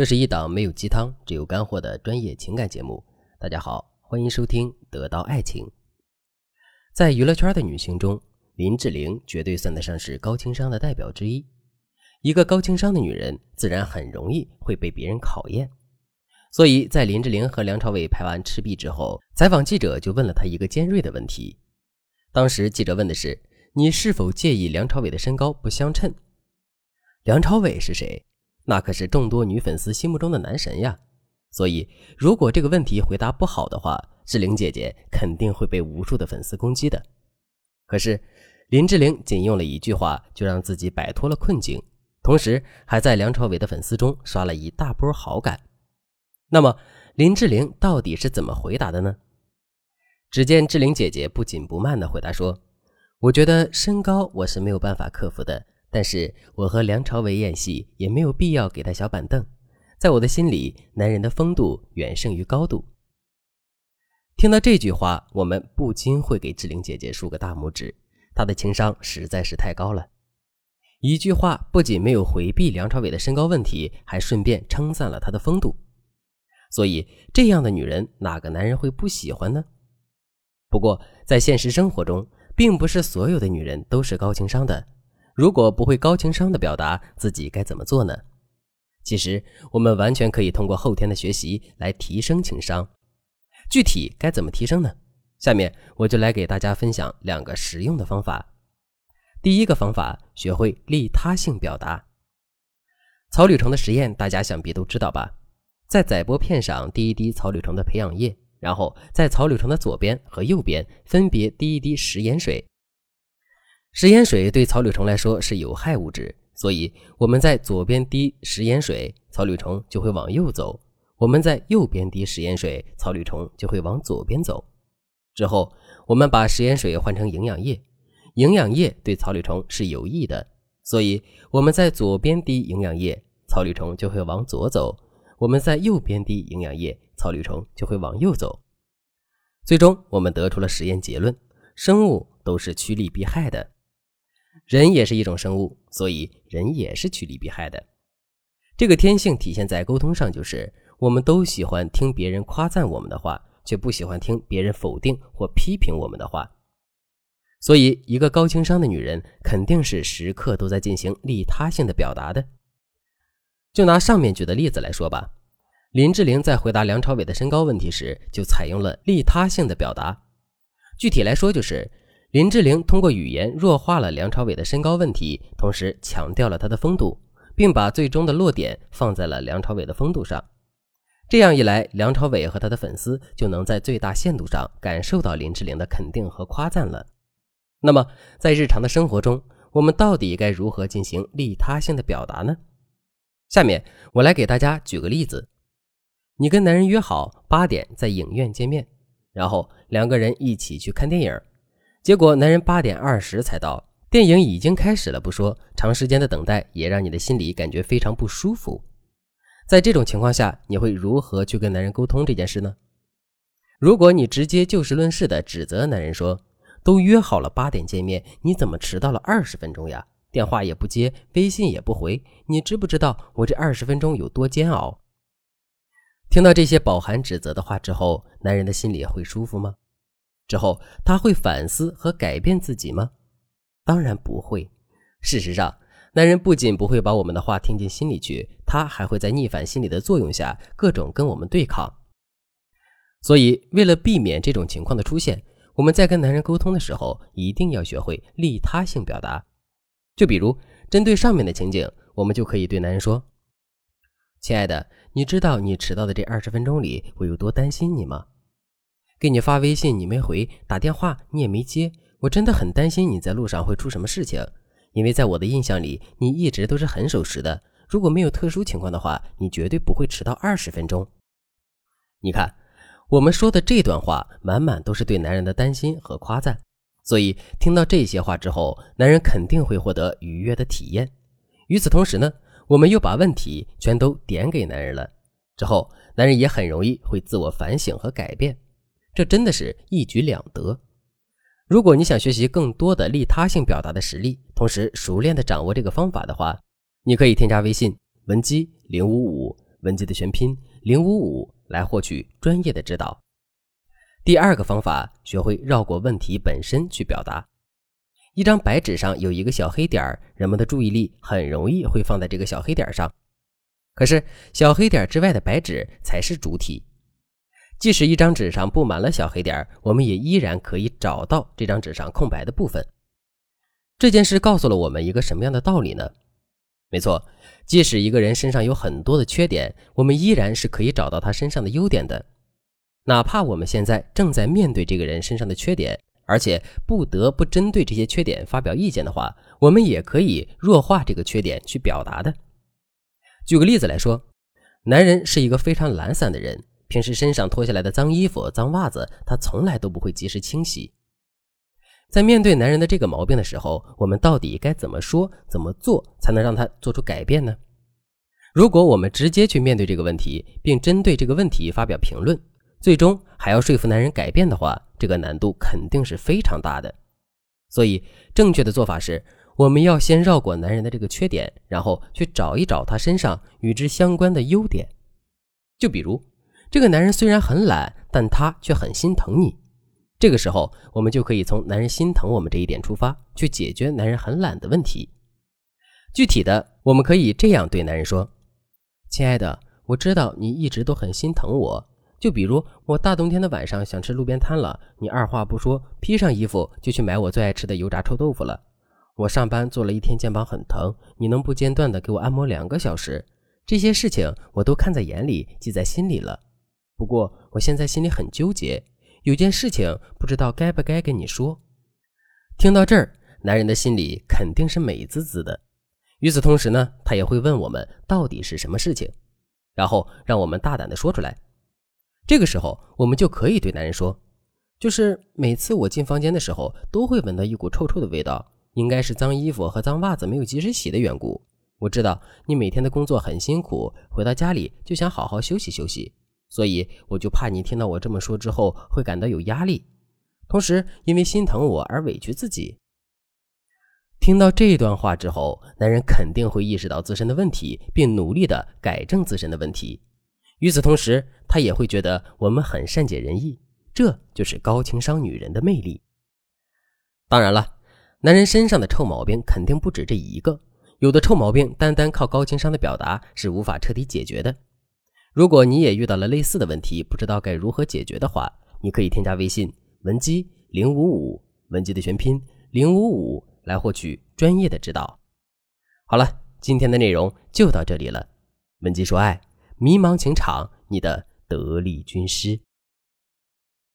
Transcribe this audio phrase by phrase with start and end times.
[0.00, 3.04] 这是一档没有鸡汤，只有干货的专业情感节目。
[3.38, 5.62] 大家好，欢迎收听《得到爱情》。
[6.94, 8.18] 在娱乐圈的女星中，
[8.54, 11.44] 林志玲绝对算得上是高情商的代表之一。
[12.22, 15.70] 一个高情商的女人，自然很容易会被别人考验。
[16.50, 21.58] 所以在林志玲和梁朝伟拍完《赤壁》之后，采访记者就问了她一个尖锐的问题。
[22.32, 23.38] 当时记者问的是
[23.76, 26.14] ：“你是否介意梁朝伟的身高不相称？”
[27.24, 28.24] 梁朝伟是谁？
[28.70, 30.96] 那可是众多女粉丝心目中的男神呀。
[31.50, 37.04] 所以，如果这个问题回答不好的话，志玲姐姐肯定会被无数的粉丝攻击的。
[37.86, 38.22] 可是，
[38.68, 41.82] 林志玲仅用了一句话就让自己摆脱了困境，
[42.22, 45.58] 同时还在梁朝伟的粉丝中刷了一大波好感。
[46.50, 46.76] 那么，
[47.16, 49.16] 林志玲到底是怎么回答的呢？
[50.30, 52.56] 只见志玲姐姐不紧不慢地回答说
[53.18, 59.44] ：“我觉得身高我是没有办法克服的。”但是我和梁朝伟演戏也没有必要给他小板凳，
[59.98, 62.84] 在我的心里，男人的风度远胜于高度。
[64.36, 67.94] 听到这句话，我们不禁会给志玲姐姐竖个大拇指，
[68.34, 70.08] 她的情商实在是太高了。
[71.00, 75.74] 一句话不仅没有回避梁朝伟的身高问题，还顺便称赞了他的风度。
[76.70, 79.64] 所以，这样的女人，哪个男人会不喜欢呢？
[80.68, 84.86] 不过，在现实生活中，并不是所有的女人都是高情商的。
[85.40, 88.14] 如果不会高情商的表达自己该怎么做呢？
[89.02, 92.86] 其实我们完全可以通过后天的学习来提升情商。
[93.70, 94.94] 具体该怎么提升呢？
[95.38, 98.52] 下面我就来给大家分享两个实用的方法。
[99.40, 102.04] 第一个方法，学会利他性表达。
[103.30, 105.38] 草履虫的实验大家想必都知道吧？
[105.88, 112.62] 在载玻片上滴一滴草履虫的培养液，然后在草履虫的左边和右边分别滴一滴食盐水。
[113.92, 120.80] 食盐水对草履虫来说是有害物质，所以我们在左边滴食盐水，草履虫就会往右走；
[121.16, 124.64] 我们在右边滴食盐水，草履虫就会往左边走。
[125.34, 125.72] 之后，
[126.06, 127.82] 我们把食盐水换成营养液，
[128.34, 130.46] 营养液对草履虫是有益的，
[130.84, 134.96] 所以我们在左边滴营养液，草履虫就会往左走；
[135.38, 138.60] 我们在右边滴营养液，草履虫就会往右走。
[139.66, 141.36] 最终，我们得出了实验结论：
[141.74, 143.72] 生物都是趋利避害的。
[144.70, 147.84] 人也是一种生物，所以人也是趋利避害的。
[148.76, 156.48] 这个天性体现在沟通上，就是我们都喜欢听别人夸赞我们的话，却不喜欢听别人否定或批评我们的话。
[157.60, 162.46] 所以，一个高情商的女人肯定是时刻都在进行利他性的表达的。
[163.72, 165.32] 就拿上面举的例子来说吧，
[165.90, 170.22] 林志玲在回答梁朝伟的身高问题时，就采用了利他性的表达。
[170.96, 171.90] 具体来说，就是。
[172.30, 177.18] 林志玲通过语言弱化了梁朝伟的身高问题，同时强调了他的风度，
[177.56, 180.44] 并把最终的落点放在了梁朝伟的风度上。
[181.28, 187.04] 这样一来，梁朝伟和他的粉丝就能在最大限度上感受到林志玲的肯定和夸赞了。
[187.80, 188.06] 那么，
[188.38, 189.42] 在日常的生活中，
[189.72, 192.56] 我们到底该如何进行利他性的表达呢？
[193.48, 195.48] 下面我来给大家举个例子：
[196.36, 198.86] 你跟男人约好八点在影院见面，
[199.32, 201.40] 然后两个人一起去看电影。
[202.02, 208.82] 结果，男人八点二十才到，电影已经开始了不说，长时间的等待也让你的心里感觉非常不舒服。
[209.68, 212.74] 在这种情况下，你会如何去跟男人沟通这件事呢？
[213.78, 216.40] 如果你直接就事论事的指责男人说
[216.82, 220.06] ：“都约好了八点见面，你怎么迟到了二十分钟呀？
[220.32, 225.00] 电话也不接，微信也不回，你知不知道我这二十分钟有多煎熬？”
[226.30, 229.74] 听到这些饱含指责的话之后，男人的心里会舒服吗？
[230.50, 233.12] 之后他会反思和改变自己吗？
[233.84, 234.68] 当然不会。
[235.20, 235.72] 事实上，
[236.12, 241.88] 男人不仅不会把我们的话听进心里去，他还会在逆反心理的作用下各种跟我们对抗。
[243.22, 245.40] 所以，为了避免这种情况的出现，
[245.76, 249.46] 我们在跟男人沟通的时候，一定要学会利他性表达。
[250.16, 250.58] 就比如
[250.90, 253.22] 针对上面的情景，我们就可以对男人说
[254.42, 258.26] ：“亲爱的，你知道你迟到的这二十分钟里，我有多担心你吗？”
[259.20, 264.42] 给你发微信你没回，打电话你也没接，我真的很担心你在路上会出什么事情。
[264.92, 267.62] 因为在我的印象里，你一直都是很守时的。
[267.86, 271.06] 如果没有特殊情况的话，你绝对不会迟到二十分钟。
[272.20, 272.54] 你看，
[273.10, 276.58] 我们说的这段话满满都是对男人的担心和夸赞，
[277.04, 281.06] 所以听到这些话之后，男人肯定会获得愉悦的体验。
[281.66, 282.32] 与此同时呢，
[282.66, 285.10] 我们又把问题全都点给男人了，
[285.58, 288.56] 之后男人也很容易会自我反省和改变。
[289.14, 290.80] 这真的是一举两得。
[291.66, 296.58] 如果你想学习更多的利他性表达的实力，同时熟练的掌握这个方法的话，
[297.04, 297.96] 你可以添加微信
[298.26, 303.20] 文姬零五五，文姬的全拼零五五来获取专业的指导。
[304.24, 307.46] 第二个方法，学会绕过问题本身去表达。
[308.34, 313.12] 一张白纸上有一个小黑点儿，人们的注意力很容易会放在这个小黑点儿上。
[313.94, 314.22] 可是
[314.52, 316.84] 小黑点儿之外的白纸才是主体。
[317.80, 322.86] 即使一张纸上布满了小黑点，我们也依然可以找到这张纸上空白的部分。
[323.98, 326.10] 这件事告诉了我们一个什么样的道理呢？
[326.90, 327.24] 没错，
[327.64, 332.26] 即使一个人身上有很多的缺点，我们依然是可以找到他身上的优点的。
[333.04, 342.34] 哪怕我们现在正在面对这个人身上的缺点，而且不得不针对这些缺点发表意见的话，我们也可以弱化这个缺点去表达的。
[343.46, 344.26] 举个例子来说，
[344.84, 350.92] 男人是一个非常懒散的人，平时身上脱下来的脏衣服、脏袜子，他从来都不会及时清洗。
[352.10, 357.56] 在面对男人的这个毛病的时候，我们到底该怎么说、怎么做才能让他做出改变呢？
[358.52, 362.36] 如果我们直接去面对这个问题，并针对这个问题发表评论，
[362.80, 366.92] 最终还要说服男人改变的话，这个难度肯定是非常大的。
[367.68, 368.02] 所以，
[368.34, 374.88] 正确的做法是，我们要先绕过男人的这个缺点，然后去找一找他身上与之相关的优点。
[375.78, 376.20] 就比如，
[376.70, 379.56] 这个男人虽然很懒，但他却很心疼你。
[380.20, 385.10] 这个时候，我们就可以从男人心疼我们这一点出发，去解决男人很懒的问题。
[386.14, 388.30] 具体的，我们可以这样对男人说
[389.10, 391.86] ：“亲爱的，我知道你一直都很心疼我。”
[392.20, 398.60] 就比如我大冬天的晚上想吃路边摊了，你二话不说披上衣服就去买我最爱吃的油炸臭豆腐了。
[399.16, 403.24] 我上班做了一天，肩膀很疼，你能不间断的给我按摩两个小时？
[403.64, 406.38] 这些事情我都看在眼里，记在心里了。
[407.00, 408.84] 不过我现在心里很纠结，
[409.22, 411.58] 有件事情不知道该不该跟你说。
[412.58, 415.58] 听到这儿，男人的心里肯定是美滋滋的。
[416.18, 419.10] 与此同时呢，他也会问我们到底是什么事情，
[419.74, 421.34] 然后让我们大胆的说出来。
[422.26, 424.20] 这个时候，我们就可以对男人说
[424.78, 431.42] ：“就是每次我进房间的时候，都会闻到一股臭臭的味道，应该是脏衣服和脏袜子没有及时洗的缘故。
[431.78, 436.12] 我知道你每天的工作很辛苦，回到家里就想好好休息休息，
[436.50, 439.86] 所以我就怕你听到我这么说之后会感到有压力，
[440.48, 442.76] 同时因为心疼我而委屈自己。”
[444.20, 450.02] 听到这段话之后，男人肯定会意识到自身的问题，并努力的改正自身的问题。
[450.58, 453.58] 与此同时，他也会觉得我们很善解人意，
[453.94, 456.02] 这就是高情商女人的魅力。
[457.30, 457.78] 当然了，
[458.20, 460.60] 男人身上的臭毛病肯定不止这一个，
[460.98, 464.54] 有的臭毛病单单靠高情商的表达是无法彻底解决的。
[465.32, 469.72] 如果你也遇到了类似的问题，不知道该如何解决的话，你可以添加微信
[470.02, 472.40] 文姬零五五，文姬的全拼
[472.72, 475.20] 零五五，来获取专业的指导。
[476.06, 478.28] 好了，今天的内容就到这里了，
[478.80, 479.40] 文姬说爱。
[479.76, 482.60] 迷茫情场，你的得力军师。